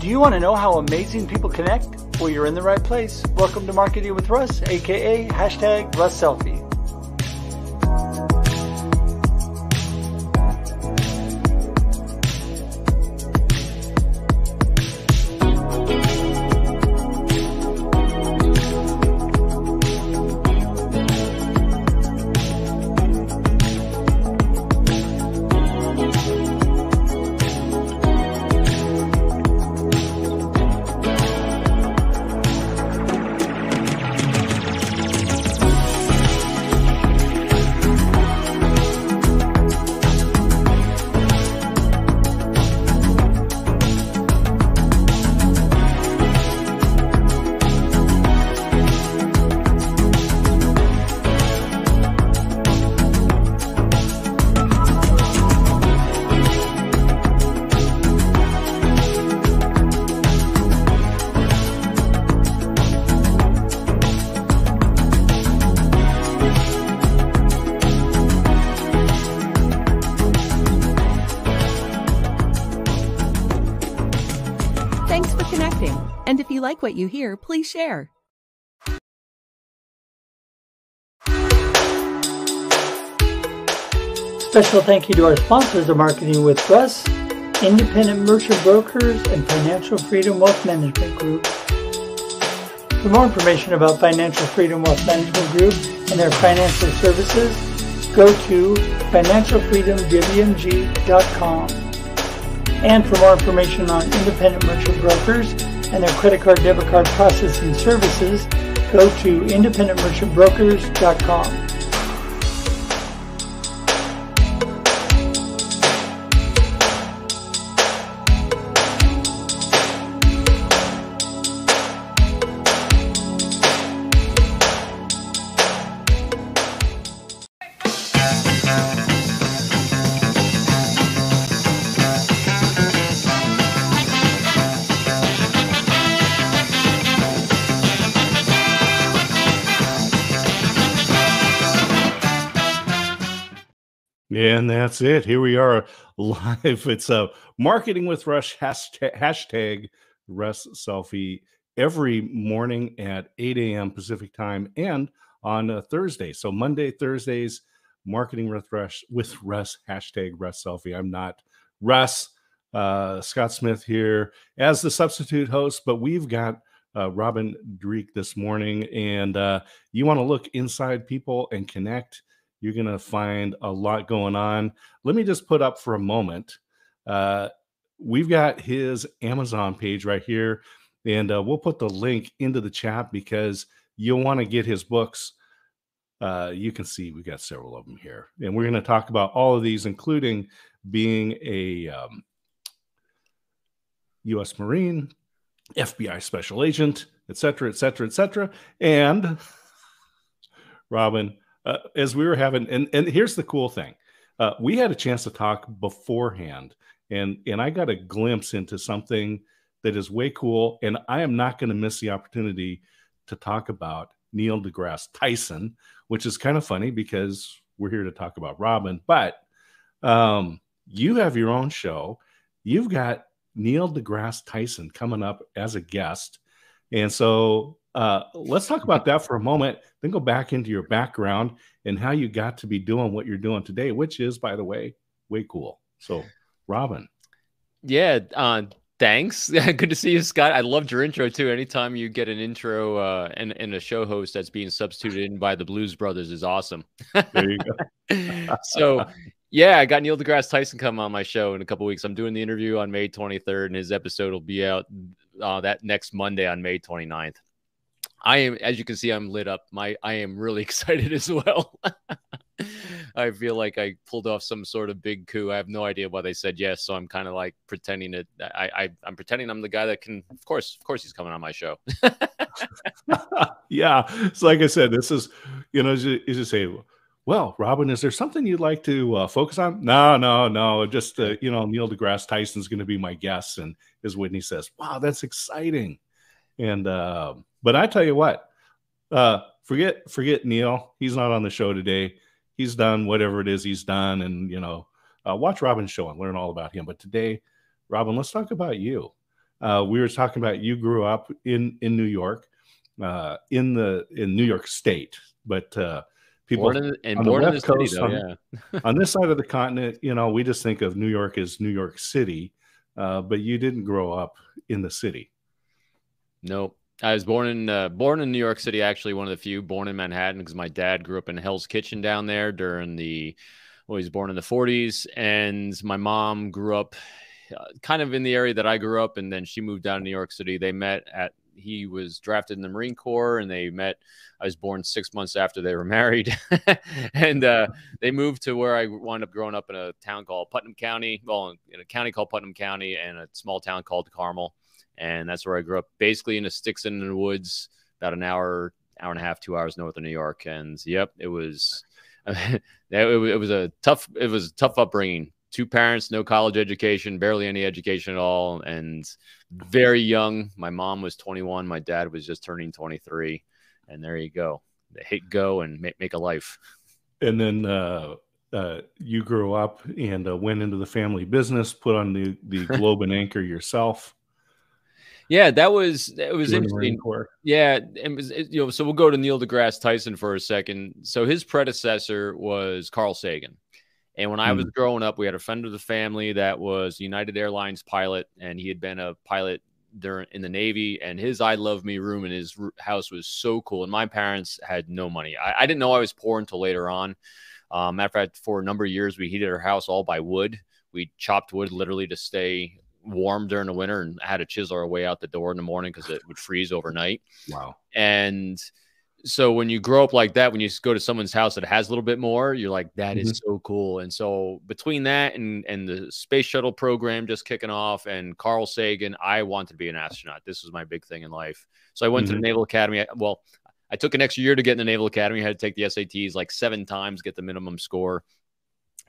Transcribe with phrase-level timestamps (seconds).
[0.00, 1.86] Do you want to know how amazing people connect?
[2.18, 3.22] Well, you're in the right place.
[3.34, 6.71] Welcome to Marketing with Russ, aka hashtag Russ Selfie.
[76.72, 78.08] Like what you hear, please share.
[84.40, 87.06] Special thank you to our sponsors of Marketing with Russ,
[87.62, 91.46] Independent Merchant Brokers, and Financial Freedom Wealth Management Group.
[93.02, 95.74] For more information about Financial Freedom Wealth Management Group
[96.10, 97.54] and their financial services,
[98.14, 98.74] go to
[99.12, 101.68] financialfreedomwmg.com.
[102.82, 105.54] And for more information on independent merchant brokers
[105.92, 108.46] and their credit card debit card processing services,
[108.92, 111.71] go to independentmerchantbrokers.com.
[144.42, 145.24] And that's it.
[145.24, 145.86] Here we are
[146.18, 146.88] live.
[146.88, 149.88] It's a marketing with Rush hashtag, hashtag
[150.26, 151.42] Russ Selfie
[151.76, 153.92] every morning at 8 a.m.
[153.92, 155.08] Pacific time and
[155.44, 156.32] on a Thursday.
[156.32, 157.62] So Monday, Thursdays,
[158.04, 160.98] marketing with Rush with Russ hashtag Russ Selfie.
[160.98, 161.40] I'm not
[161.80, 162.28] Russ.
[162.74, 166.58] Uh, Scott Smith here as the substitute host, but we've got
[166.96, 169.60] uh, Robin Dreeke this morning, and uh,
[169.92, 172.22] you want to look inside people and connect
[172.62, 174.72] you're going to find a lot going on.
[175.04, 176.58] Let me just put up for a moment.
[177.06, 177.48] Uh,
[177.98, 180.62] we've got his Amazon page right here,
[181.04, 184.84] and uh, we'll put the link into the chat because you'll want to get his
[184.84, 185.32] books.
[186.20, 189.10] Uh, you can see we've got several of them here, and we're going to talk
[189.10, 190.46] about all of these, including
[190.88, 192.22] being a um,
[194.24, 194.56] U.S.
[194.56, 195.10] Marine,
[195.76, 198.50] FBI special agent, et cetera, et cetera, et cetera.
[198.80, 199.36] And
[200.90, 203.94] Robin, uh, as we were having, and and here's the cool thing,
[204.38, 206.74] uh, we had a chance to talk beforehand,
[207.10, 209.40] and and I got a glimpse into something
[209.82, 212.82] that is way cool, and I am not going to miss the opportunity
[213.26, 215.76] to talk about Neil deGrasse Tyson,
[216.08, 219.36] which is kind of funny because we're here to talk about Robin, but
[220.02, 222.18] um, you have your own show.
[222.64, 223.24] You've got
[223.54, 226.38] Neil deGrasse Tyson coming up as a guest.
[226.92, 230.84] And so uh, let's talk about that for a moment, then go back into your
[230.84, 231.52] background
[231.84, 234.64] and how you got to be doing what you're doing today, which is, by the
[234.64, 234.94] way,
[235.28, 235.80] way cool.
[235.98, 236.24] So,
[236.66, 237.08] Robin.
[237.82, 238.20] Yeah.
[238.34, 238.62] Uh,
[238.98, 239.50] thanks.
[239.50, 240.52] Good to see you, Scott.
[240.52, 241.50] I loved your intro too.
[241.50, 245.38] Anytime you get an intro uh, and, and a show host that's being substituted in
[245.38, 246.84] by the Blues Brothers is awesome.
[247.12, 248.56] There you go.
[248.62, 249.04] so,
[249.50, 252.04] yeah, I got Neil deGrasse Tyson come on my show in a couple weeks.
[252.04, 254.86] I'm doing the interview on May 23rd, and his episode will be out
[255.42, 257.36] uh, that next Monday on May 29th.
[258.22, 259.66] I am, as you can see, I'm lit up.
[259.72, 261.78] My, I am really excited as well.
[263.16, 265.50] I feel like I pulled off some sort of big coup.
[265.52, 268.26] I have no idea why they said yes, so I'm kind of like pretending that
[268.40, 270.22] I, I, I'm pretending I'm the guy that can.
[270.30, 271.76] Of course, of course, he's coming on my show.
[273.68, 275.28] yeah, so like I said, this is,
[275.72, 276.68] you know, you just say,
[277.26, 279.84] well, Robin, is there something you'd like to uh, focus on?
[279.84, 280.86] No, no, no.
[280.86, 284.40] Just uh, you know, Neil deGrasse Tyson's going to be my guest, and as Whitney
[284.40, 285.98] says, wow, that's exciting.
[286.58, 288.48] And uh, but I tell you what,
[289.10, 290.94] uh, forget forget Neil.
[290.98, 292.14] He's not on the show today.
[292.56, 294.86] He's done whatever it is he's done, and you know,
[295.28, 296.84] uh, watch Robin's show and learn all about him.
[296.84, 297.40] But today,
[297.88, 299.12] Robin, let's talk about you.
[299.60, 302.46] Uh, we were talking about you grew up in in New York,
[303.00, 305.16] uh, in the in New York State,
[305.46, 306.02] but uh,
[306.46, 308.36] people born in, and born in the city, though, on,
[308.72, 308.80] yeah.
[308.84, 311.60] on this side of the continent, you know, we just think of New York as
[311.60, 312.52] New York City,
[312.96, 314.34] uh, but you didn't grow up
[314.68, 315.31] in the city.
[316.42, 316.76] Nope.
[317.02, 318.82] I was born in uh, born in New York City.
[318.82, 321.66] Actually, one of the few born in Manhattan because my dad grew up in Hell's
[321.66, 323.36] Kitchen down there during the.
[323.88, 326.94] Well, he was born in the 40s, and my mom grew up
[327.54, 329.98] uh, kind of in the area that I grew up, and then she moved down
[329.98, 330.58] to New York City.
[330.58, 333.96] They met at he was drafted in the Marine Corps, and they met.
[334.40, 336.36] I was born six months after they were married,
[337.14, 337.68] and uh,
[338.00, 341.20] they moved to where I wound up growing up in a town called Putnam County,
[341.24, 344.54] well, in a county called Putnam County, and a small town called Carmel
[344.98, 347.68] and that's where I grew up, basically in the sticks in the woods,
[348.00, 350.44] about an hour, hour and a half, two hours north of New York.
[350.46, 351.84] And yep, it was,
[352.26, 355.32] it, was a tough, it was a tough upbringing.
[355.50, 359.04] Two parents, no college education, barely any education at all, and
[359.50, 360.50] very young.
[360.56, 363.44] My mom was 21, my dad was just turning 23,
[363.88, 364.62] and there you go.
[364.92, 366.58] They hit go and make, make a life.
[367.20, 368.14] And then uh,
[368.52, 372.66] uh, you grew up and uh, went into the family business, put on the the
[372.78, 374.14] Globe and Anchor yourself.
[375.32, 376.98] Yeah, that was it was interesting.
[377.42, 378.68] Yeah, it was it, you know.
[378.68, 380.92] So we'll go to Neil deGrasse Tyson for a second.
[381.04, 383.56] So his predecessor was Carl Sagan,
[384.14, 384.70] and when I was hmm.
[384.76, 388.60] growing up, we had a friend of the family that was United Airlines pilot, and
[388.60, 389.62] he had been a pilot
[389.98, 391.00] during in the Navy.
[391.00, 393.84] And his "I Love Me" room in his house was so cool.
[393.84, 395.38] And my parents had no money.
[395.38, 397.16] I, I didn't know I was poor until later on.
[397.70, 400.20] Um, matter of fact, for a number of years, we heated our house all by
[400.20, 400.58] wood.
[400.92, 404.86] We chopped wood literally to stay warm during the winter and had to chisel our
[404.86, 407.22] way out the door in the morning because it would freeze overnight.
[407.48, 407.76] Wow.
[407.94, 408.58] And
[409.24, 411.88] so when you grow up like that, when you go to someone's house that has
[411.88, 413.52] a little bit more, you're like, "That is mm-hmm.
[413.52, 414.00] so cool.
[414.00, 418.66] And so between that and and the space shuttle program just kicking off and Carl
[418.66, 420.42] Sagan, I wanted to be an astronaut.
[420.44, 421.66] This was my big thing in life.
[421.94, 422.30] So I went mm-hmm.
[422.30, 422.48] to the mm-hmm.
[422.48, 423.06] Naval Academy.
[423.14, 423.42] Well,
[423.90, 425.40] I took an extra year to get in the Naval Academy.
[425.40, 428.24] I had to take the SATs like seven times, get the minimum score.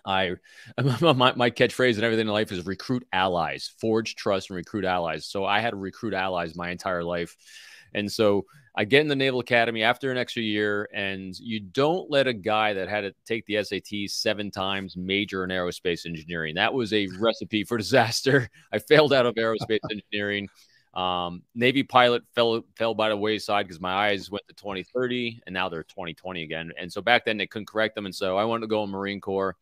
[0.05, 0.35] I
[1.01, 5.25] my, my catchphrase and everything in life is recruit allies, forge trust and recruit allies.
[5.25, 7.35] So I had to recruit allies my entire life.
[7.93, 8.45] And so
[8.75, 12.33] I get in the Naval Academy after an extra year, and you don't let a
[12.33, 16.55] guy that had to take the SAT seven times major in aerospace engineering.
[16.55, 18.49] That was a recipe for disaster.
[18.71, 20.49] I failed out of aerospace engineering.
[20.95, 25.53] Um, Navy pilot fell fell by the wayside because my eyes went to 2030, and
[25.53, 26.71] now they're 2020 again.
[26.79, 28.89] And so back then they couldn't correct them, and so I wanted to go in
[28.89, 29.55] Marine Corps.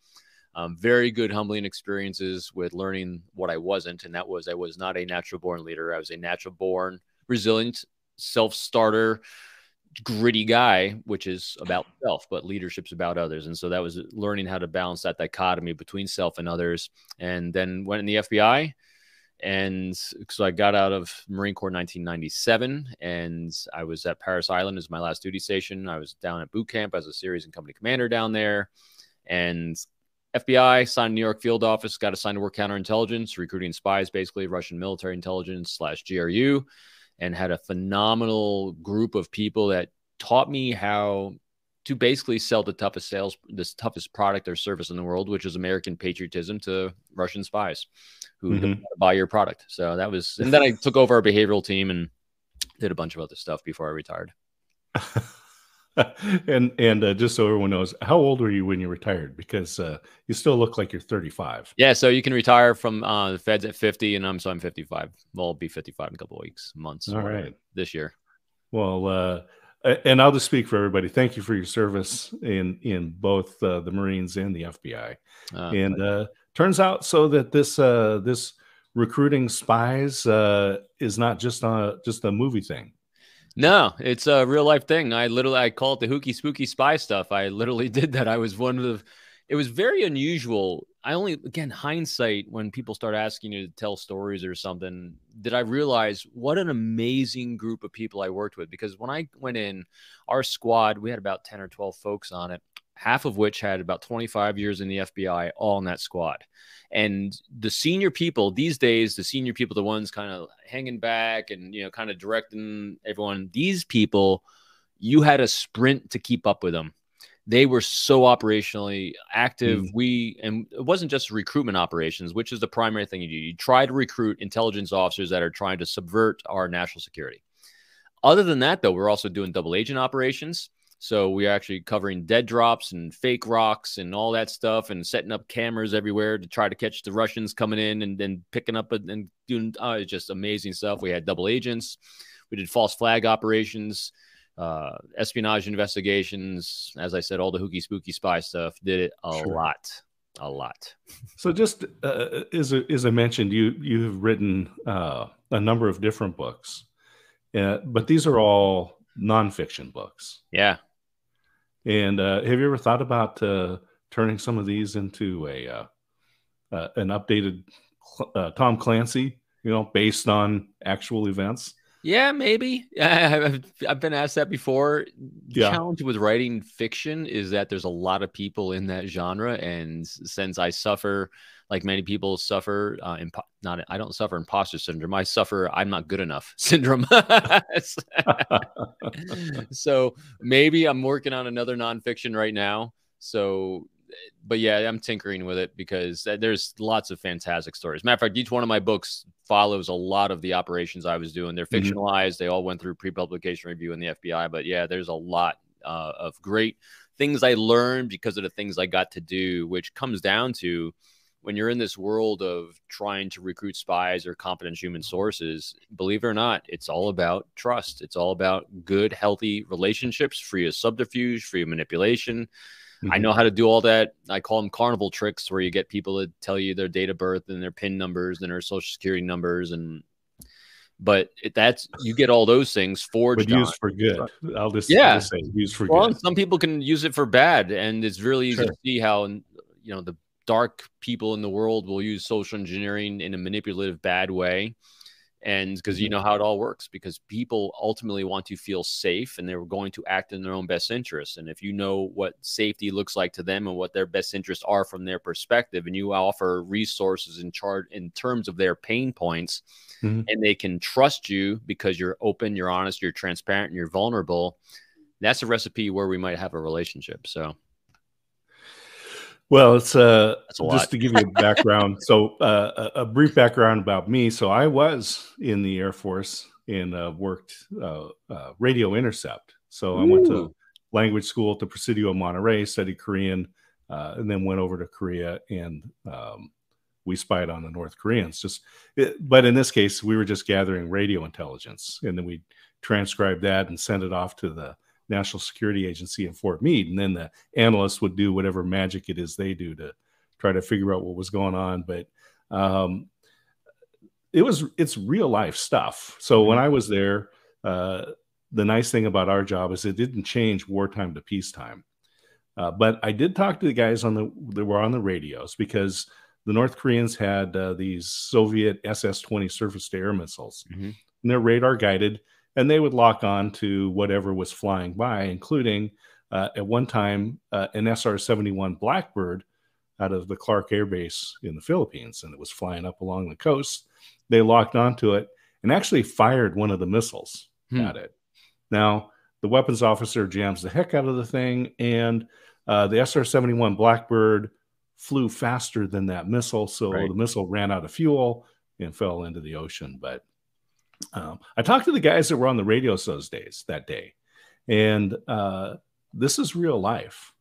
[0.54, 4.78] Um, very good humbling experiences with learning what I wasn't, and that was I was
[4.78, 5.94] not a natural born leader.
[5.94, 7.86] I was a natural born, resilient,
[8.18, 9.22] self starter,
[10.04, 13.48] gritty guy, which is about self, but leadership's about others.
[13.48, 16.90] And so that was learning how to balance that dichotomy between self and others.
[17.20, 18.74] And then went in the FBI.
[19.44, 24.78] And so I got out of Marine Corps 1997, and I was at Parris Island
[24.78, 25.90] as my last duty station.
[25.90, 28.70] I was down at boot camp as a series and company commander down there,
[29.26, 29.76] and
[30.36, 34.80] FBI signed New York field office, got assigned to work counterintelligence, recruiting spies, basically Russian
[34.80, 36.66] military intelligence slash GRU,
[37.20, 39.90] and had a phenomenal group of people that
[40.20, 41.34] taught me how
[41.84, 45.46] to basically sell the toughest sales, this toughest product or service in the world, which
[45.46, 47.88] is American patriotism to Russian spies
[48.40, 48.82] who mm-hmm.
[48.98, 49.66] buy your product.
[49.68, 52.10] So that was, and then I took over our behavioral team and
[52.80, 54.32] did a bunch of other stuff before I retired.
[56.48, 59.36] and and uh, just so everyone knows, how old were you when you retired?
[59.36, 61.74] Because uh, you still look like you're 35.
[61.78, 64.60] Yeah, so you can retire from uh, the Feds at 50, and I'm so I'm
[64.60, 65.12] 55.
[65.34, 67.10] Well, I'll be 55 in a couple weeks, months.
[67.10, 68.14] All right, this year.
[68.72, 69.42] Well, uh,
[70.06, 71.10] and I'll just speak for everybody.
[71.10, 75.16] Thank you for your service in in both uh, the Marines and the FBI.
[75.54, 78.54] Uh, and uh, turns out so that this uh, this
[78.94, 82.94] recruiting spies uh, is not just a just a movie thing.
[83.56, 85.14] No, it's a real life thing.
[85.14, 87.32] I literally I call it the hooky spooky spy stuff.
[87.32, 88.28] I literally did that.
[88.28, 89.04] I was one of the
[89.50, 90.88] it was very unusual.
[91.04, 95.54] I only again hindsight when people start asking you to tell stories or something, did
[95.54, 99.58] I realize what an amazing group of people I worked with because when I went
[99.58, 99.84] in
[100.28, 102.62] our squad, we had about 10 or 12 folks on it
[103.02, 106.44] half of which had about 25 years in the FBI, all in that squad.
[106.92, 111.50] And the senior people these days, the senior people, the ones kind of hanging back
[111.50, 114.44] and, you know, kind of directing everyone, these people,
[115.00, 116.94] you had a sprint to keep up with them.
[117.48, 119.86] They were so operationally active.
[119.86, 119.90] Mm.
[119.96, 123.34] We, and it wasn't just recruitment operations, which is the primary thing you do.
[123.34, 127.42] You try to recruit intelligence officers that are trying to subvert our national security.
[128.24, 130.70] Other than that, though, we're also doing double agent operations
[131.04, 135.32] So we're actually covering dead drops and fake rocks and all that stuff and setting
[135.32, 138.92] up cameras everywhere to try to catch the Russians coming in and then picking up
[138.92, 141.02] and doing uh, just amazing stuff.
[141.02, 141.98] We had double agents.
[142.52, 144.12] We did false flag operations,
[144.60, 146.94] uh, espionage investigations.
[147.00, 148.76] As I said, all the hooky spooky spy stuff.
[148.84, 149.48] Did it a sure.
[149.48, 149.90] lot,
[150.40, 150.94] a lot.
[151.36, 156.00] So just uh, as as I mentioned, you you have written uh, a number of
[156.00, 156.84] different books,
[157.58, 160.42] uh, but these are all nonfiction books.
[160.52, 160.78] Yeah,
[161.86, 163.78] and uh, have you ever thought about uh,
[164.10, 165.84] turning some of these into a uh,
[166.72, 167.64] uh an updated
[168.36, 169.40] uh, Tom Clancy?
[169.64, 171.76] You know, based on actual events.
[172.04, 172.86] Yeah, maybe.
[173.02, 175.06] I've, I've been asked that before.
[175.50, 175.72] The yeah.
[175.72, 180.08] challenge with writing fiction is that there's a lot of people in that genre, and
[180.08, 181.30] since I suffer
[181.70, 185.14] like many people suffer uh, impo- not I don't suffer imposter syndrome.
[185.14, 187.06] I suffer I'm not good enough syndrome.
[189.72, 192.94] so maybe I'm working on another nonfiction right now.
[193.20, 193.88] So,
[194.46, 198.04] but yeah, I'm tinkering with it because there's lots of fantastic stories.
[198.04, 201.18] Matter of fact, each one of my books follows a lot of the operations I
[201.18, 201.56] was doing.
[201.56, 201.88] They're mm-hmm.
[201.88, 202.34] fictionalized.
[202.34, 202.44] Mm-hmm.
[202.44, 204.52] They all went through pre-publication review in the FBI.
[204.52, 206.78] But yeah, there's a lot uh, of great
[207.18, 210.94] things I learned because of the things I got to do, which comes down to
[211.42, 216.24] when you're in this world of trying to recruit spies or competent human sources, believe
[216.24, 218.02] it or not, it's all about trust.
[218.02, 222.48] It's all about good, healthy relationships, free of subterfuge, free of manipulation.
[223.04, 223.14] Mm-hmm.
[223.14, 224.14] I know how to do all that.
[224.30, 227.18] I call them carnival tricks, where you get people to tell you their date of
[227.18, 230.04] birth and their PIN numbers and their social security numbers, and
[231.00, 233.50] but it, that's you get all those things forged.
[233.50, 234.30] But used for good.
[234.56, 235.14] I'll just yeah.
[235.14, 236.20] I'll just say used for well, good.
[236.20, 238.68] Some people can use it for bad, and it's really easy sure.
[238.68, 239.42] to see how you
[239.88, 240.16] know the
[240.46, 244.76] dark people in the world will use social engineering in a manipulative, bad way.
[245.44, 246.18] And because you mm-hmm.
[246.18, 249.92] know how it all works, because people ultimately want to feel safe and they're going
[249.94, 251.38] to act in their own best interest.
[251.38, 254.64] And if you know what safety looks like to them and what their best interests
[254.68, 259.12] are from their perspective, and you offer resources in charge in terms of their pain
[259.12, 259.64] points,
[260.04, 260.22] mm-hmm.
[260.28, 264.58] and they can trust you because you're open, you're honest, you're transparent, and you're vulnerable,
[265.22, 267.26] that's a recipe where we might have a relationship.
[267.26, 267.56] So
[269.52, 270.36] well, it's uh,
[270.72, 271.98] just to give you a background.
[272.02, 274.30] so, uh, a, a, brief background about me.
[274.30, 279.54] So, I was in the Air Force and uh, worked uh, uh, radio intercept.
[279.68, 280.56] So, I went to
[280.94, 283.50] language school at the Presidio of Monterey, studied Korean,
[283.90, 286.50] uh, and then went over to Korea and um,
[287.04, 288.40] we spied on the North Koreans.
[288.40, 288.62] Just,
[288.96, 292.42] it, but in this case, we were just gathering radio intelligence, and then we
[292.82, 294.78] transcribed that and sent it off to the
[295.12, 296.88] National Security Agency in Fort Meade.
[296.88, 299.94] And then the analysts would do whatever magic it is they do to
[300.40, 301.84] try to figure out what was going on.
[301.86, 302.08] But
[302.50, 303.10] um,
[304.34, 306.18] it was it's real life stuff.
[306.20, 306.66] So when mm-hmm.
[306.66, 307.30] I was there,
[307.64, 308.06] uh,
[308.52, 311.84] the nice thing about our job is it didn't change wartime to peacetime.
[312.58, 315.56] Uh, but I did talk to the guys on the that were on the radios
[315.56, 316.10] because
[316.46, 320.86] the North Koreans had uh, these Soviet SS-20 surface-to-air missiles, mm-hmm.
[320.86, 322.20] and they're radar guided
[322.56, 325.92] and they would lock on to whatever was flying by, including
[326.32, 329.44] uh, at one time uh, an SR 71 Blackbird
[330.00, 333.30] out of the Clark Air Base in the Philippines, and it was flying up along
[333.30, 333.88] the coast.
[334.30, 335.28] They locked onto it
[335.64, 337.82] and actually fired one of the missiles hmm.
[337.82, 338.14] at it.
[338.72, 342.26] Now, the weapons officer jams the heck out of the thing, and
[342.68, 344.52] uh, the SR 71 Blackbird
[344.98, 346.68] flew faster than that missile.
[346.68, 347.08] So right.
[347.08, 348.46] the missile ran out of fuel
[348.80, 349.98] and fell into the ocean.
[350.00, 350.24] But
[351.14, 354.14] um, I talked to the guys that were on the radios those days that day,
[354.68, 355.76] and uh,
[356.14, 357.34] this is real life.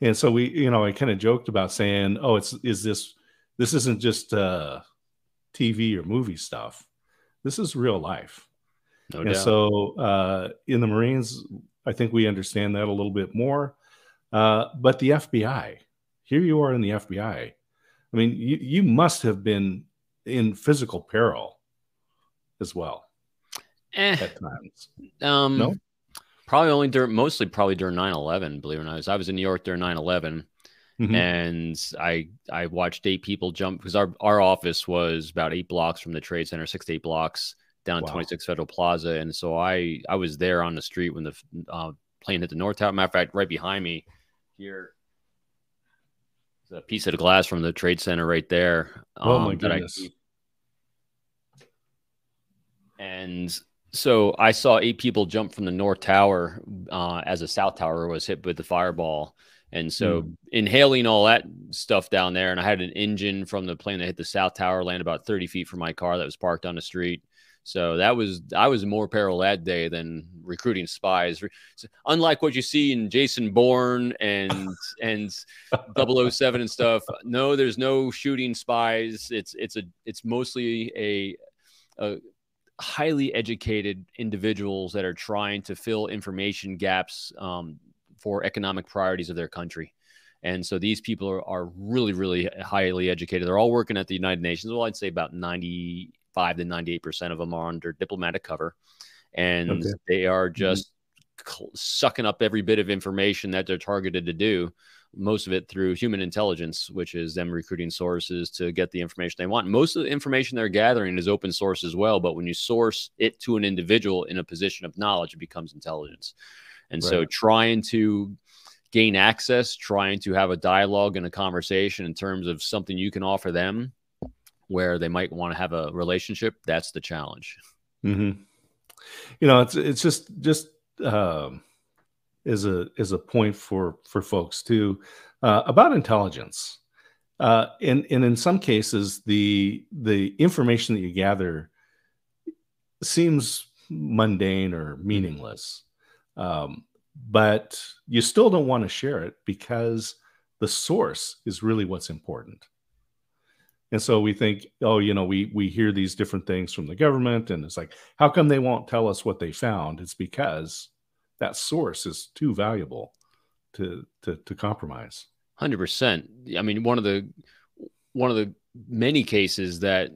[0.00, 3.14] And so we, you know, I kind of joked about saying, "Oh, it's is this
[3.58, 4.80] this isn't just uh,
[5.54, 6.86] TV or movie stuff.
[7.44, 8.46] This is real life."
[9.12, 9.44] No and doubt.
[9.44, 11.44] so uh, in the Marines,
[11.86, 13.74] I think we understand that a little bit more.
[14.32, 15.78] Uh, but the FBI,
[16.24, 17.52] here you are in the FBI.
[18.12, 19.84] I mean, you, you must have been
[20.26, 21.57] in physical peril
[22.60, 23.06] as well
[23.94, 24.88] eh, at times.
[25.22, 25.74] Um, no,
[26.46, 29.08] probably only during, mostly probably during 9-11, believe it or not.
[29.08, 30.44] I was in New York during 9-11
[31.00, 31.14] mm-hmm.
[31.14, 36.00] and I I watched eight people jump because our, our office was about eight blocks
[36.00, 38.12] from the trade center, six to eight blocks down wow.
[38.12, 39.10] 26 Federal Plaza.
[39.10, 41.34] And so I I was there on the street when the
[41.68, 42.92] uh, plane hit the North Tower.
[42.92, 44.04] Matter of fact, right behind me
[44.56, 44.92] here
[46.70, 49.04] a piece of glass from the trade center right there.
[49.16, 50.00] Um, oh my goodness.
[50.02, 50.08] I,
[52.98, 53.58] and
[53.92, 58.06] so I saw eight people jump from the North Tower uh, as the South Tower
[58.06, 59.34] was hit with the fireball.
[59.72, 60.34] And so mm.
[60.52, 64.06] inhaling all that stuff down there, and I had an engine from the plane that
[64.06, 66.74] hit the South Tower land about 30 feet from my car that was parked on
[66.74, 67.22] the street.
[67.64, 71.42] So that was I was more peril that day than recruiting spies.
[72.06, 74.70] Unlike what you see in Jason Bourne and
[75.02, 75.30] and
[75.94, 77.02] 007 and stuff.
[77.24, 79.28] No, there's no shooting spies.
[79.30, 81.36] It's it's a it's mostly a,
[82.02, 82.16] a
[82.80, 87.78] highly educated individuals that are trying to fill information gaps um,
[88.18, 89.92] for economic priorities of their country.
[90.42, 93.46] And so these people are, are really, really highly educated.
[93.46, 94.72] They're all working at the United Nations.
[94.72, 98.76] Well, I'd say about 95 to 98 percent of them are under diplomatic cover,
[99.34, 99.90] and okay.
[100.06, 100.54] they are mm-hmm.
[100.54, 100.92] just
[101.44, 101.64] mm-hmm.
[101.74, 104.72] sucking up every bit of information that they're targeted to do.
[105.16, 109.36] Most of it through human intelligence, which is them recruiting sources to get the information
[109.38, 109.66] they want.
[109.66, 113.10] Most of the information they're gathering is open source as well, but when you source
[113.18, 116.34] it to an individual in a position of knowledge, it becomes intelligence.
[116.90, 117.10] And right.
[117.10, 118.36] so, trying to
[118.90, 123.10] gain access, trying to have a dialogue and a conversation in terms of something you
[123.10, 123.92] can offer them
[124.68, 127.56] where they might want to have a relationship, that's the challenge.
[128.04, 128.42] Mm-hmm.
[129.40, 130.68] You know, it's it's just just
[131.02, 131.62] um,
[132.48, 135.00] is a is a point for for folks too
[135.42, 136.78] uh, about intelligence.
[137.38, 141.70] Uh, and and in some cases, the the information that you gather
[143.02, 145.84] seems mundane or meaningless,
[146.36, 146.84] um,
[147.30, 150.16] but you still don't want to share it because
[150.58, 152.64] the source is really what's important.
[153.92, 156.96] And so we think, oh, you know, we we hear these different things from the
[156.96, 160.00] government, and it's like, how come they won't tell us what they found?
[160.00, 160.88] It's because
[161.40, 163.12] that source is too valuable
[163.74, 165.26] to to, to compromise.
[165.54, 166.28] Hundred percent.
[166.56, 167.28] I mean, one of the
[168.12, 168.54] one of the
[168.88, 170.10] many cases that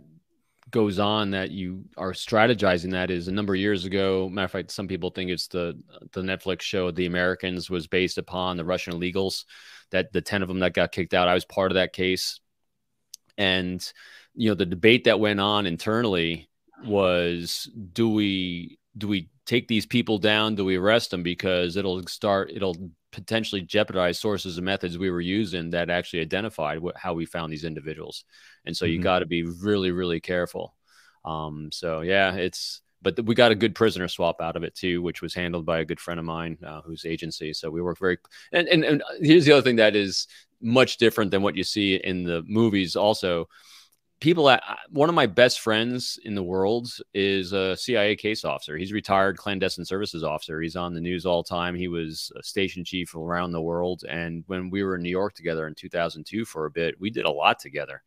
[0.71, 4.29] goes on that you are strategizing that is a number of years ago.
[4.29, 5.79] Matter of fact, some people think it's the
[6.13, 9.45] the Netflix show The Americans was based upon the Russian illegals.
[9.91, 11.29] That the ten of them that got kicked out.
[11.29, 12.41] I was part of that case
[13.39, 13.93] and
[14.35, 16.49] you know the debate that went on internally
[16.85, 22.03] was do we do we take these people down do we arrest them because it'll
[22.07, 22.77] start it'll
[23.11, 27.53] potentially jeopardize sources and methods we were using that actually identified what, how we found
[27.53, 28.25] these individuals
[28.65, 28.95] and so mm-hmm.
[28.95, 30.75] you got to be really really careful
[31.25, 35.03] um, so yeah it's but we got a good prisoner swap out of it too,
[35.03, 37.53] which was handled by a good friend of mine uh, whose agency.
[37.53, 38.19] So we work very
[38.53, 40.29] and, and and here's the other thing that is
[40.61, 42.95] much different than what you see in the movies.
[42.95, 43.49] Also,
[44.23, 48.77] people at one of my best friends in the world is a CIA case officer.
[48.77, 50.61] He's retired clandestine services officer.
[50.61, 51.75] He's on the news all the time.
[51.75, 54.05] He was a station chief around the world.
[54.09, 57.25] And when we were in New York together in 2002 for a bit, we did
[57.25, 58.01] a lot together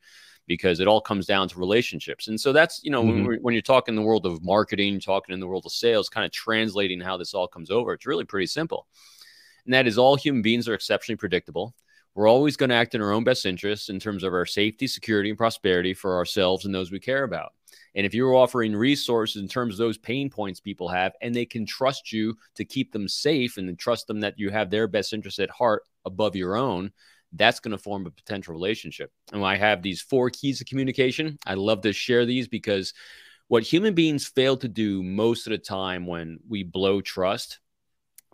[0.47, 2.29] because it all comes down to relationships.
[2.29, 3.25] And so that's, you know, mm-hmm.
[3.25, 6.07] when, when, you're talking in the world of marketing, talking in the world of sales,
[6.07, 8.87] kind of translating how this all comes over, it's really pretty simple.
[9.65, 11.75] And that is all human beings are exceptionally predictable.
[12.15, 14.87] We're always going to act in our own best interests in terms of our safety,
[14.87, 17.51] security, and prosperity for ourselves and those we care about.
[17.93, 21.45] And if you're offering resources in terms of those pain points people have, and they
[21.45, 25.13] can trust you to keep them safe and trust them that you have their best
[25.13, 26.91] interest at heart above your own,
[27.33, 29.11] that's going to form a potential relationship.
[29.33, 31.37] And I have these four keys of communication.
[31.45, 32.93] I love to share these because
[33.47, 37.59] what human beings fail to do most of the time when we blow trust,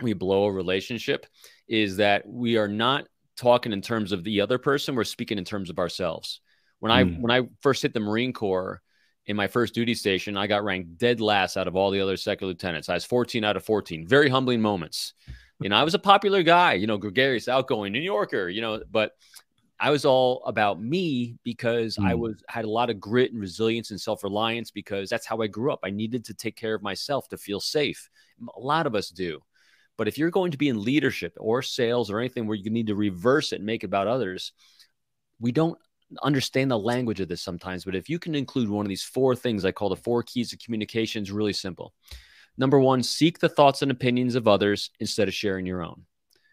[0.02, 1.26] we blow a relationship,
[1.68, 3.08] is that we are not
[3.42, 6.42] talking in terms of the other person, we're speaking in terms of ourselves.
[6.80, 7.20] When I mm.
[7.20, 8.82] when I first hit the Marine Corps
[9.26, 12.18] in my first duty station, I got ranked dead last out of all the other
[12.18, 12.88] second lieutenants.
[12.88, 14.08] I was 14 out of 14.
[14.08, 15.14] Very humbling moments.
[15.60, 18.82] You know, I was a popular guy, you know, gregarious, outgoing, New Yorker, you know,
[18.90, 19.12] but
[19.80, 22.08] I was all about me because mm.
[22.08, 25.48] I was had a lot of grit and resilience and self-reliance because that's how I
[25.48, 25.80] grew up.
[25.84, 28.10] I needed to take care of myself to feel safe.
[28.56, 29.42] A lot of us do.
[30.02, 32.88] But if you're going to be in leadership or sales or anything where you need
[32.88, 34.52] to reverse it and make it about others,
[35.40, 35.78] we don't
[36.24, 37.86] understand the language of this sometimes.
[37.86, 40.54] But if you can include one of these four things I call the four keys
[40.54, 41.94] of communication, is really simple.
[42.58, 46.06] Number one, seek the thoughts and opinions of others instead of sharing your own.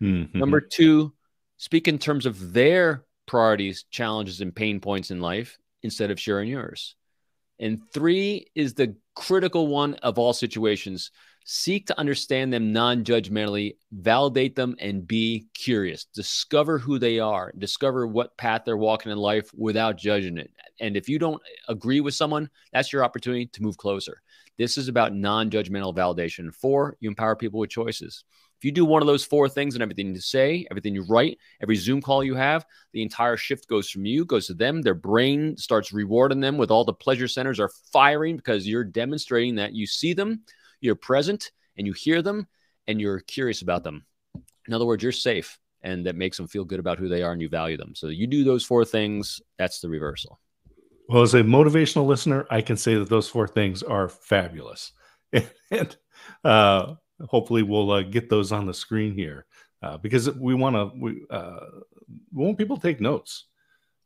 [0.02, 0.38] Mm-hmm.
[0.38, 1.14] Number two,
[1.56, 6.50] speak in terms of their priorities, challenges, and pain points in life instead of sharing
[6.50, 6.96] yours.
[7.58, 11.12] And three is the critical one of all situations
[11.50, 16.04] Seek to understand them non judgmentally, validate them, and be curious.
[16.04, 20.50] Discover who they are, discover what path they're walking in life without judging it.
[20.78, 24.20] And if you don't agree with someone, that's your opportunity to move closer.
[24.58, 26.54] This is about non judgmental validation.
[26.54, 28.24] Four, you empower people with choices.
[28.58, 31.38] If you do one of those four things and everything you say, everything you write,
[31.62, 34.82] every Zoom call you have, the entire shift goes from you, goes to them.
[34.82, 39.54] Their brain starts rewarding them with all the pleasure centers are firing because you're demonstrating
[39.54, 40.42] that you see them,
[40.80, 42.46] you're present and you hear them
[42.86, 44.04] and you're curious about them.
[44.66, 47.32] In other words, you're safe and that makes them feel good about who they are
[47.32, 47.94] and you value them.
[47.94, 50.40] So you do those four things, that's the reversal.
[51.08, 54.92] Well, as a motivational listener, I can say that those four things are fabulous.
[55.70, 55.96] and
[56.44, 56.94] uh,
[57.26, 59.46] hopefully we'll uh, get those on the screen here
[59.82, 61.60] uh, because we want to we, uh,
[62.32, 63.46] we want people to take notes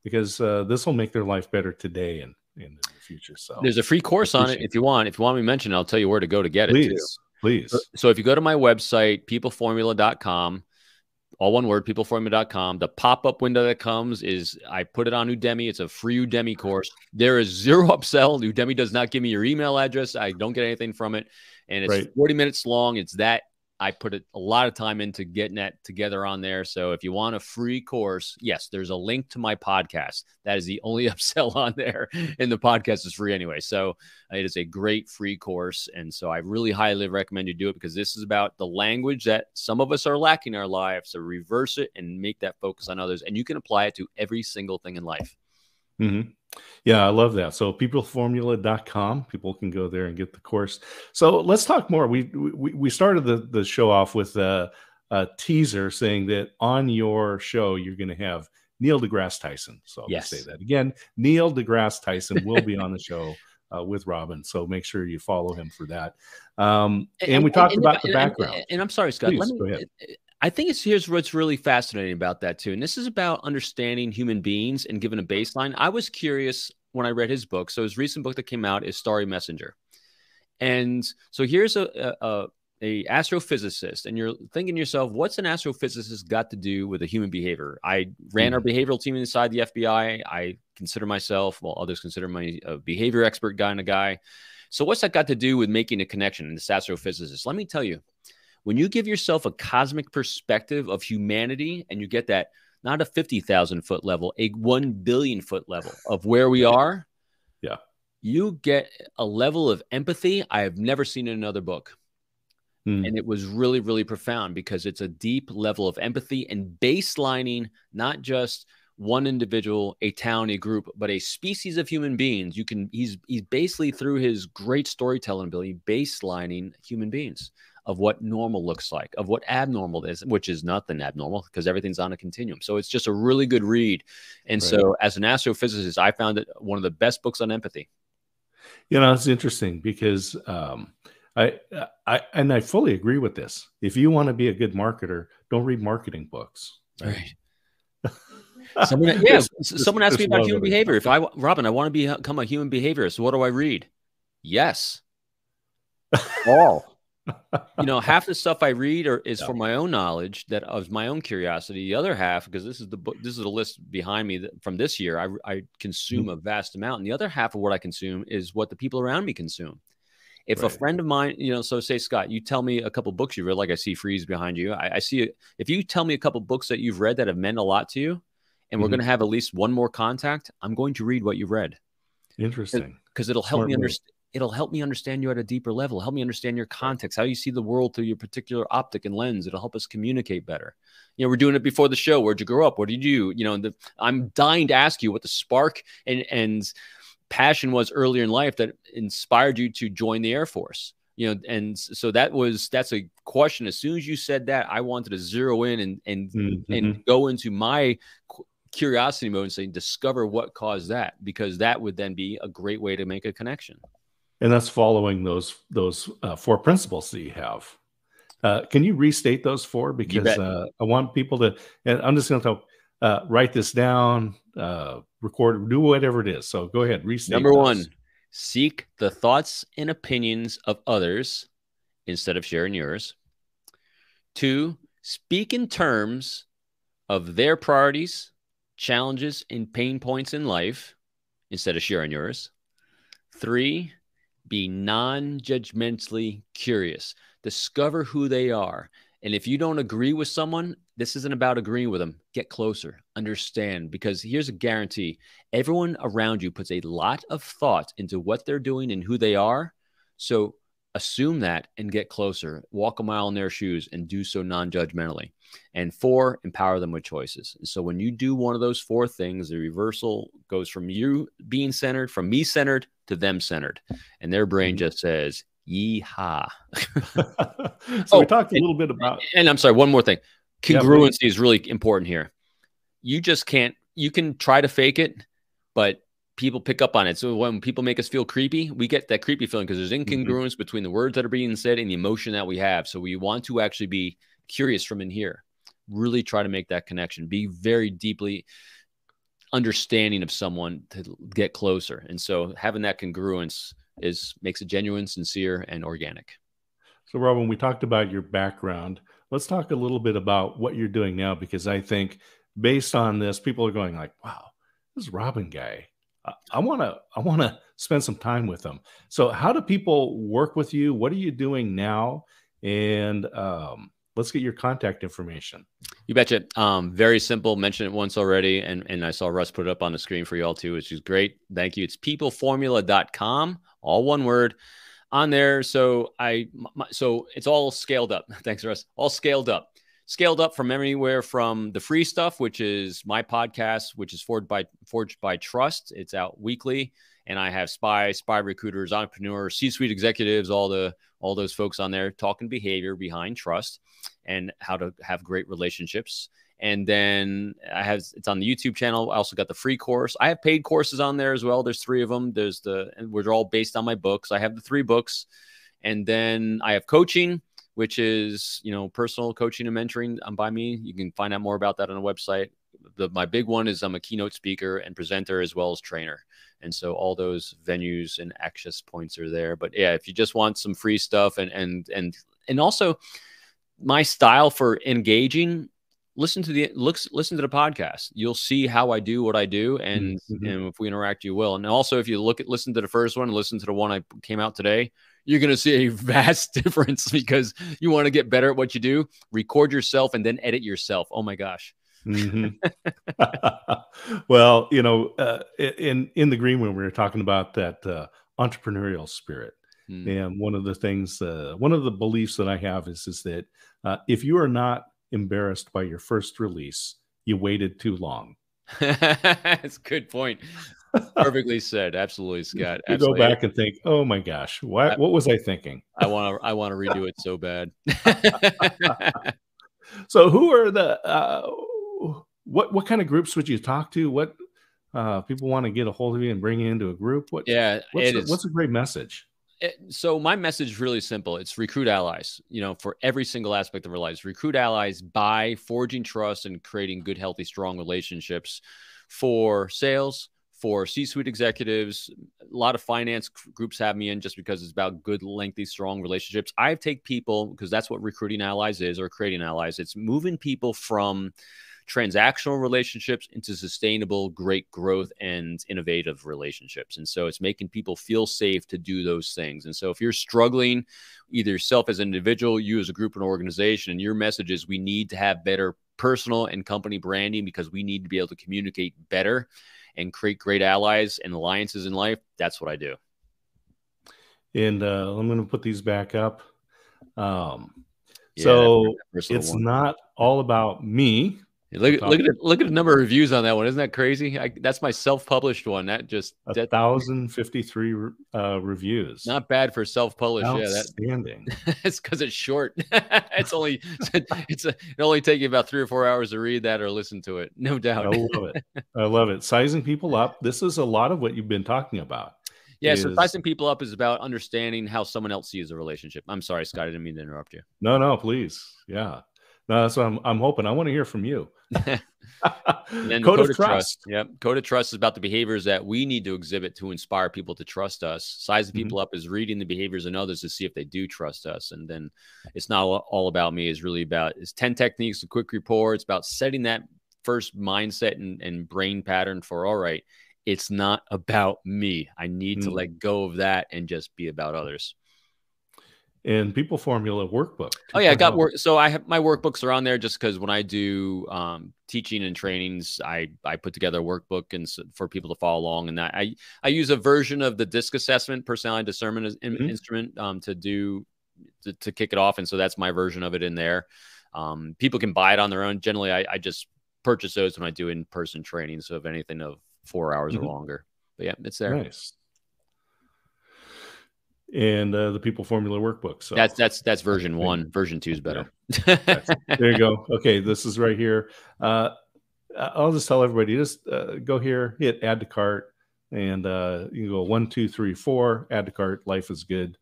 [0.04, 3.36] because uh, this will make their life better today and in the future.
[3.36, 5.08] So there's a free course on it if you want.
[5.08, 6.68] If you want me to mention, it, I'll tell you where to go to get
[6.68, 6.96] please, it.
[6.96, 7.06] Too.
[7.40, 10.62] Please, So if you go to my website, peopleformula.com,
[11.38, 15.68] all one word, peopleformula.com, the pop-up window that comes is I put it on Udemy.
[15.68, 16.88] It's a free Udemy course.
[17.12, 18.40] There is zero upsell.
[18.40, 20.14] Udemy does not give me your email address.
[20.14, 21.26] I don't get anything from it.
[21.68, 22.14] And it's Right.
[22.14, 22.96] 40 minutes long.
[22.96, 23.42] It's that
[23.83, 26.64] I put a, lot of time into getting that together on there.
[26.64, 30.23] So if you want a free course, yes, there's a link to my podcast.
[30.45, 32.09] That is the only upsell on there.
[32.38, 33.59] And the podcast is free anyway.
[33.59, 33.97] So
[34.33, 35.88] uh, it is a great free course.
[35.97, 39.25] And so I really highly recommend you do it because this is about the language
[39.25, 41.11] that some of us are lacking in our lives.
[41.11, 43.23] So reverse it and make that focus on others.
[43.23, 45.37] And you can apply it to every single thing in life.
[45.98, 46.20] Hmm
[46.85, 47.55] Yeah, I love that.
[47.55, 50.81] So peopleformula.com, people can go there and get the course.
[51.12, 52.07] So let's talk more.
[52.07, 54.70] We we, we started the, the show off with a,
[55.11, 58.48] a teaser saying that on your show you're going to have
[58.81, 59.81] Neil deGrasse Tyson.
[59.85, 60.28] So I'll Yes.
[60.31, 60.92] say that again.
[61.16, 63.35] Neil deGrasse Tyson will be on the show
[63.74, 64.42] uh, with Robin.
[64.42, 66.14] So make sure you follow him for that.
[66.59, 68.55] Um, and, we talked and- about the background.
[68.57, 69.33] And, and I'm sorry, Scott.
[69.35, 69.85] let Please, me, go ahead.
[70.42, 72.72] I think it's here's what's really fascinating about that too.
[72.72, 75.33] And this is about understanding human beings and giving a mm-hmm.
[75.33, 75.72] baseline.
[75.76, 77.70] I was curious when I read his book.
[77.70, 79.76] So his recent book that came out is Starry Messenger.
[80.59, 82.46] And so here's a, a,
[82.83, 87.07] a astrophysicist and you're thinking to yourself what's an astrophysicist got to do with a
[87.07, 88.55] human behavior i ran mm-hmm.
[88.55, 93.22] our behavioral team inside the fbi i consider myself well others consider me a behavior
[93.22, 94.18] expert guy and a guy
[94.68, 97.64] so what's that got to do with making a connection in this astrophysicist let me
[97.64, 98.00] tell you
[98.64, 102.51] when you give yourself a cosmic perspective of humanity and you get that
[102.85, 107.07] not a 50,000 foot level, a 1 billion foot level of where we are,
[107.61, 107.77] Yeah.
[108.20, 111.96] you get a level of empathy I have never seen in another book.
[112.85, 113.05] Hmm.
[113.05, 117.70] And it was really, really profound because it's a deep level of empathy and baselining
[117.92, 122.57] not just one individual, a town, a group, but a species of human beings.
[122.57, 127.53] You can he's he's basically through his great storytelling ability, baselining human beings
[127.87, 131.99] of what normal looks like, of what abnormal is, which is nothing abnormal because everything's
[131.99, 132.61] on a continuum.
[132.61, 134.05] So it's just a really good read.
[134.47, 134.68] And Right.
[134.71, 137.88] so as an astrophysicist, I found it one of the best books on empathy.
[138.88, 140.92] You know, it's interesting because um,
[141.35, 141.59] I,
[142.07, 143.66] I, and I fully agree with this.
[143.81, 146.79] If you want to be a good marketer, don't read marketing books.
[148.85, 150.95] Someone, yeah, There's- someone asked me about human behavior.
[150.95, 153.18] If I, Robin, I want to become a human behaviorist.
[153.18, 153.88] What do I read?
[154.42, 155.01] Yes,
[156.47, 156.91] all.
[157.78, 159.46] You know, half the stuff I read are, is Yeah.
[159.46, 161.87] for my own knowledge, that of my own curiosity.
[161.88, 164.62] The other half, because this is the book, this is the list behind me that,
[164.62, 165.18] from this year.
[165.18, 166.30] I, I consume Mm-hmm.
[166.30, 169.00] a vast amount, and the other half of what I consume is what the people
[169.00, 169.80] around me consume.
[170.48, 173.12] If a friend of mine, you know, so say Scott, you tell me a couple
[173.12, 174.72] books you read, like I see Freeze behind you.
[174.72, 175.37] I, I see it.
[175.58, 177.88] If you tell me a couple books that you've read that have meant a lot
[177.90, 178.20] to you,
[178.72, 178.90] and we're Mhm.
[178.90, 181.78] going to have at least one more contact, I'm going to read what you read
[182.38, 182.98] Interesting.
[183.14, 184.12] because it'll help Smart me understand.
[184.33, 186.01] It'll help me understand you at a deeper level.
[186.01, 189.14] Help me understand your context, how you see the world through your particular optic and
[189.14, 189.47] lens.
[189.47, 190.75] It'll help us communicate better.
[191.16, 192.21] You know, we're doing it before the show.
[192.21, 192.79] Where'd you grow up?
[192.79, 193.38] What did you do?
[193.38, 196.73] You know, the, I'm dying to ask you what the spark and and
[197.29, 200.95] passion was earlier in life that inspired you to join the Air Force.
[201.16, 203.66] You know, and so that was that's a question.
[203.66, 206.64] As soon as you said that, I wanted to zero in and and Mhm.
[206.71, 207.99] and go into my
[208.73, 212.81] curiosity mode and say discover what caused that because that would then be a great
[212.81, 213.79] way to make a connection
[214.42, 217.64] and that's following those those uh, four principles that you have.
[218.42, 219.92] Uh, can you restate those four?
[219.92, 221.57] Because uh, I want people to.
[221.85, 222.59] And I'm just going to
[223.00, 226.48] uh, write this down, uh, record, do whatever it is.
[226.48, 227.35] So go ahead, restate.
[227.35, 227.57] number those.
[227.57, 227.87] one
[228.33, 231.48] seek the thoughts and opinions of others
[232.07, 233.14] instead of sharing yours
[234.35, 236.46] two speak in terms
[237.11, 238.33] of their priorities
[238.78, 240.94] challenges and pain points in life
[241.50, 242.50] instead of sharing yours
[243.37, 243.92] three
[244.48, 247.14] be non-judgmentally curious.
[247.42, 248.90] Discover who they are.
[249.22, 252.20] And if you don't agree with someone this isn't about agreeing with them.
[252.35, 253.00] Get closer.
[253.16, 253.90] Understand.
[253.90, 255.18] Because here's a guarantee.
[255.52, 259.35] Everyone around you puts a lot of thought into what they're doing and who they
[259.35, 259.72] are.
[260.16, 260.55] So
[260.94, 265.33] assume that and get closer walk a mile in their shoes and do so non-judgmentally
[265.74, 269.09] and four empower them with choices and so when you do one of those four
[269.09, 273.81] things the reversal goes from you being centered from me centered to them centered
[274.20, 274.81] and their brain Mhm.
[274.81, 276.46] just says yeehaw
[278.07, 279.22] so Oh, we talked a and- little bit about.
[279.35, 280.18] and i'm sorry one more thing
[280.68, 281.33] Yeah, congruency please.
[281.33, 282.33] is really important here
[283.00, 285.14] you just can't you can try to fake it
[285.74, 286.02] but
[286.42, 287.16] people pick up on it.
[287.16, 290.31] So when people make us feel creepy, we get that creepy feeling because there's Mm-hmm.
[290.31, 292.88] incongruence between the words that are being said and the emotion that we have.
[292.88, 295.44] So we want to actually be curious from in here.
[295.88, 297.26] Really try to make that connection.
[297.28, 298.44] Be very deeply
[299.52, 302.05] understanding of someone to get closer.
[302.09, 306.33] And so having that congruence is makes it genuine, sincere, and organic.
[307.07, 309.00] So, Robin, we talked about your background.
[309.31, 312.18] Let's talk a little bit about what you're doing now, because I think
[312.59, 314.50] based on this, people are going like, "Wow,
[314.96, 315.88] this Robin guy.
[316.52, 318.80] I want to, I want to spend some time with them.
[319.08, 320.94] So, how do people work with you?
[320.94, 322.24] What are you doing now?
[322.62, 325.66] And um, let's get your contact information.
[326.06, 326.44] You betcha.
[326.56, 327.56] Um, very simple.
[327.56, 330.24] Mentioned it once already, and and I saw Russ put it up on the screen
[330.24, 331.38] for y'all too, which is great.
[331.54, 331.85] Thank you.
[331.85, 334.54] It's peopleformula.com, all one word
[335.11, 335.62] on there.
[335.62, 338.26] So I my, so it's all scaled up.
[338.44, 338.87] Thanks, Russ.
[338.96, 339.71] All scaled up.
[340.12, 344.46] Scaled up from anywhere from the free stuff, which is my podcast, which is forged
[344.46, 345.90] by forged by trust.
[345.96, 346.92] It's out weekly,
[347.27, 351.90] and I have spy, spy recruiters, entrepreneurs, C-suite executives, all the all those folks on
[351.90, 353.81] there talking behavior behind trust
[354.27, 356.29] and how to have great relationships.
[356.61, 359.11] And then I have it's on the YouTube channel.
[359.12, 360.14] I also got the free course.
[360.20, 361.62] I have paid courses on there as well.
[361.62, 362.35] There's three of them.
[362.35, 364.31] There's the and we're all based on my books.
[364.31, 365.25] I have the three books,
[365.83, 367.40] and then I have coaching,
[367.74, 370.74] which is you know personal coaching and mentoring um, by me.
[370.82, 372.50] You can find out more about that on the website.
[372.96, 376.18] The, my big one is I'm a keynote speaker and presenter as well as trainer.
[376.62, 379.56] And so all those venues and access points are there.
[379.56, 382.16] But yeah, if you just want some free stuff and and and
[382.48, 382.98] and also
[383.78, 385.68] my style for engaging
[386.14, 389.46] listen to the looks listen to the podcast you'll see how i do what i
[389.46, 390.48] do and Mhm.
[390.48, 392.87] and if we interact you will and also if you look at listen to the
[392.88, 394.92] first one listen to the one i came out today
[395.24, 398.74] you're going to see a vast difference because you want to get better at what
[398.74, 402.54] you do record yourself and then edit yourself oh my gosh Mhm.
[404.28, 408.06] well, you know, uh, in in the green room, we were talking about that uh,
[408.40, 409.54] entrepreneurial spirit,
[409.88, 410.08] Hmm.
[410.08, 413.22] and one of the things, uh, one of the beliefs that I have is is
[413.22, 413.46] that
[413.85, 418.35] uh, if you are not embarrassed by your first release, you waited too long.
[418.81, 420.40] that's a good point
[421.16, 425.27] perfectly said absolutely scott You go back and think, "Oh my gosh, what what was
[425.27, 427.70] I thinking?" i want to i want to redo it so bad
[430.09, 431.51] So, who are the uh,
[432.44, 434.11] what what kind of groups would you talk to?
[434.11, 434.35] What
[434.94, 437.29] uh, people want to get a hold of you and bring you into a group?
[437.31, 438.31] What yeah what's it a, is.
[438.31, 439.27] what's a great message?
[439.62, 441.37] It- so my message is really simple.
[441.37, 444.25] It's recruit allies you know for every single aspect of our lives.
[444.25, 448.61] Recruit allies by forging trust and creating good healthy strong relationships
[449.09, 450.29] for sales
[450.61, 452.11] for c-suite executives.
[452.40, 456.01] A lot of finance groups have me in just because it's about good lengthy strong
[456.03, 456.53] relationships.
[456.57, 459.79] I take people because that's what recruiting allies is or creating allies.
[459.81, 461.33] It's moving people from
[461.88, 466.97] transactional relationships into sustainable, great growth and innovative relationships.
[466.97, 469.64] And so it's making people feel safe to do those things.
[469.64, 470.85] And so if you're struggling,
[471.31, 474.68] either yourself as an individual, you as a group and organization, and your message is
[474.68, 478.29] we need to have better personal and company branding because we need to be able
[478.29, 479.49] to communicate better
[479.97, 482.97] and create great allies and alliances in life, that's what I do.
[484.55, 486.42] And uh, I'm going to put these back up.
[487.16, 487.85] Um,
[488.37, 489.62] Yeah, so it's one.
[489.62, 491.40] not all about me.
[491.72, 493.66] Look, at- Talk- look at the, look at the number of reviews on that one.
[493.66, 494.38] Isn't that crazy?
[494.38, 495.87] I, that's my self-published one.
[495.87, 497.94] That just A that, thousand fifty-three
[498.35, 499.26] uh, reviews.
[499.26, 500.46] not bad for self-published.
[500.46, 501.46] Yeah, that Outstanding.
[501.85, 502.74] it's because it's short.
[502.92, 503.80] it's only
[504.48, 506.90] it's a, it only take you about three or four hours to read that or
[506.90, 507.52] listen to it.
[507.56, 508.06] No doubt.
[508.06, 508.64] I love it.
[508.96, 509.42] I love it.
[509.42, 510.38] Sizing people up.
[510.42, 512.35] This is a lot of what you've been talking about.
[512.80, 512.94] yeah.
[512.96, 516.24] So sizing people up is about understanding how someone else sees a relationship.
[516.28, 516.82] I'm sorry, Scott.
[516.82, 517.62] I didn't mean to interrupt you.
[517.80, 518.62] No, no, please.
[518.87, 519.20] Yeah.
[519.68, 520.66] No, that's what I'm, I'm hoping.
[520.66, 521.48] I want to hear from you.
[522.90, 524.01] Then Code, of trust.
[524.09, 524.29] Yep.
[524.40, 527.55] Code of trust is about the behaviors that we need to exhibit to inspire people
[527.55, 528.35] to trust us.
[528.40, 528.77] Sizing Mhm.
[528.79, 531.70] people up is reading the behaviors in others to see if they do trust us.
[531.70, 532.11] And then
[532.57, 533.68] it's not all about me.
[533.68, 535.94] It's really about it's 10 techniques, a quick report.
[535.94, 536.83] It's about setting that
[537.25, 540.03] first mindset and, and brain pattern for all right,
[540.44, 542.09] it's not about me.
[542.18, 542.75] I need to Mm.
[542.75, 544.96] let go of that and just be about others.
[546.24, 547.72] And People Formula Workbook.
[547.94, 548.56] Oh yeah, I got work.
[548.56, 552.22] So I have my workbooks are on there just because when I do um, teaching
[552.22, 555.88] and trainings, I I put together a workbook and s for people to follow along.
[555.88, 559.68] And that I I use a version of the DISC assessment, personality discernment is- Mhm.
[559.68, 561.04] instrument, um, to do
[561.62, 562.38] to, to kick it off.
[562.38, 563.87] And so that's my version of it in there.
[564.32, 565.80] Um, people can buy it on their own.
[565.80, 566.68] Generally, I, I just
[567.02, 568.80] purchase those when I do in person training.
[568.80, 570.42] So if anything of four hours Mhm.
[570.42, 570.85] or longer.
[571.16, 571.74] But yeah, it's there.
[571.74, 572.12] Nice.
[574.54, 576.22] And uh, the People Formula Workbook.
[576.22, 577.70] So That's that's that's version one.
[577.70, 578.52] Version two is better.
[578.86, 580.06] there you go.
[580.10, 581.30] Okay, this is right here.
[581.58, 581.90] Uh,
[582.56, 585.72] I'll just tell everybody just uh, go here, hit add to cart,
[586.10, 588.46] and uh, you can go one, two, three, four.
[588.50, 589.02] Add to cart.
[589.06, 589.78] Life is good.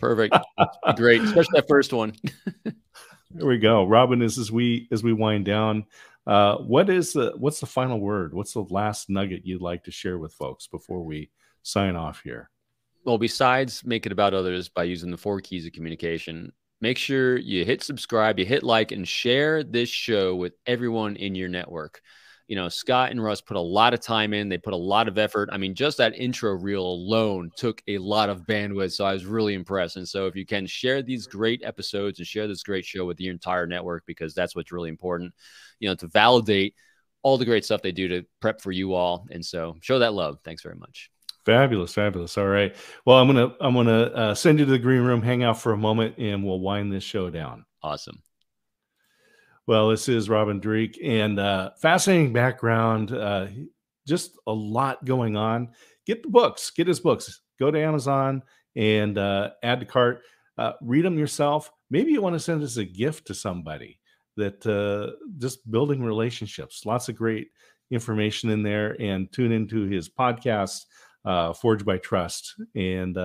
[0.00, 0.36] Perfect.
[0.96, 2.14] Great, especially that first one.
[2.64, 4.22] there we go, Robin.
[4.22, 5.86] Is as we as we wind down,
[6.26, 8.34] uh, what is the what's the final word?
[8.34, 11.30] What's the last nugget you'd like to share with folks before we
[11.62, 12.50] sign off here?
[13.04, 17.36] Well, besides make it about others by using the four keys of communication, make sure
[17.36, 22.00] you hit subscribe, you hit like, and share this show with everyone in your network
[22.46, 24.48] you know, Scott and Russ put a lot of time in.
[24.48, 25.48] They put a lot of effort.
[25.50, 28.92] I mean, just that intro reel alone took a lot of bandwidth.
[28.92, 29.96] So I was really impressed.
[29.96, 33.20] And so if you can share these great episodes and share this great show with
[33.20, 35.32] your entire network, because that's what's really important,
[35.78, 36.74] you know, to validate
[37.22, 39.26] all the great stuff they do to prep for you all.
[39.30, 40.38] And so show that love.
[40.44, 41.13] Thanks very much.
[41.44, 42.38] Fabulous, fabulous.
[42.38, 42.74] All right.
[43.04, 45.72] Well, I'm gonna I'm gonna uh, send you to the green room, hang out for
[45.72, 47.66] a moment, and we'll wind this show down.
[47.82, 48.22] Awesome.
[49.66, 53.12] Well, this is Robin Dreeke, and uh, fascinating background.
[53.12, 53.46] Uh,
[54.06, 55.70] just a lot going on.
[56.06, 56.70] Get the books.
[56.70, 57.40] Get his books.
[57.58, 58.42] Go to Amazon
[58.76, 60.22] and uh, add to cart.
[60.58, 61.70] Uh, read them yourself.
[61.90, 64.00] Maybe you want to send as a gift to somebody.
[64.36, 66.84] That uh, just building relationships.
[66.84, 67.48] Lots of great
[67.90, 69.00] information in there.
[69.00, 70.84] And tune into his podcast,
[71.24, 73.16] uh, Forge by Trust, and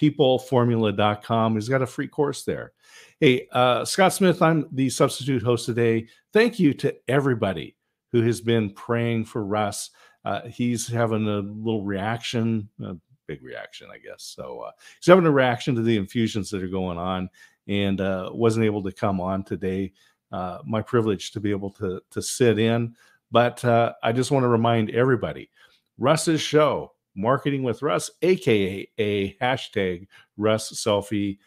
[0.00, 1.54] peopleformula.com.
[1.54, 2.72] He's got a free course there.
[3.20, 6.06] Hey, uh, Scott Smith, I'm the substitute host today.
[6.32, 7.76] Thank you to everybody
[8.12, 9.90] who has been praying for Russ.
[10.24, 12.96] Uh, he's having a little reaction, a
[13.26, 14.22] big reaction, I guess.
[14.22, 17.28] So uh, he's having a reaction to the infusions that are going on
[17.66, 19.92] and uh, wasn't able to come on today.
[20.30, 22.94] Uh, my privilege to be able to, to sit in.
[23.30, 25.50] But uh, I just want to remind everybody
[25.98, 31.38] Russ's show, Marketing with Russ, aka a hashtag Russ Selfie,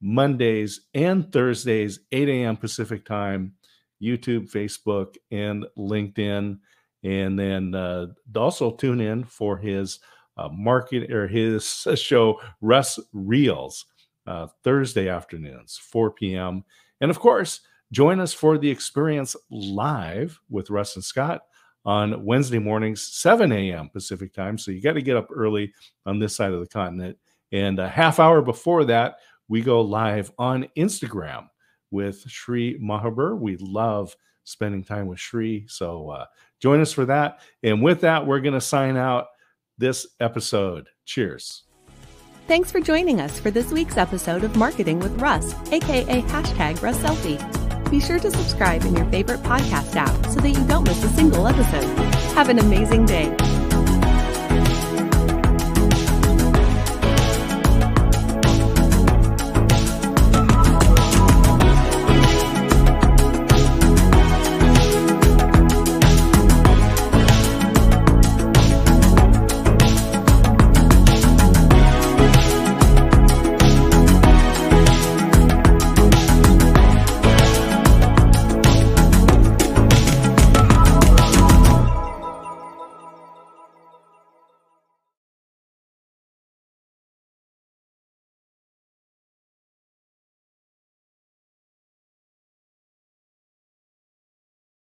[0.00, 2.56] Mondays and Thursdays, 8 a.m.
[2.56, 3.54] Pacific time,
[4.02, 6.58] YouTube, Facebook, and LinkedIn.
[7.04, 10.00] And then uh, also tune in for his
[10.36, 13.86] uh, market or his show, Russ Reels,
[14.26, 16.64] uh, Thursday afternoons, 4 p.m.
[17.00, 17.60] And of course,
[17.92, 21.42] join us for the experience live with Russ and Scott
[21.84, 23.88] on Wednesday mornings, 7 a.m.
[23.88, 24.58] Pacific time.
[24.58, 25.72] So you got to get up early
[26.06, 27.18] on this side of the continent.
[27.52, 29.16] And a half hour before that,
[29.48, 31.48] we go live on Instagram
[31.90, 33.38] with Shri Mahabur.
[33.38, 34.14] We love
[34.44, 35.66] spending time with Shri.
[35.68, 36.26] So uh,
[36.60, 37.40] join us for that.
[37.62, 39.26] And with that, we're going to sign out
[39.78, 40.88] this episode.
[41.04, 41.64] Cheers.
[42.46, 46.98] Thanks for joining us for this week's episode of Marketing with Russ, aka hashtag Russ
[46.98, 47.59] Selfie.
[47.90, 51.08] Be sure to subscribe in your favorite podcast app so that you don't miss a
[51.08, 51.84] single episode.
[52.34, 53.34] Have an amazing day.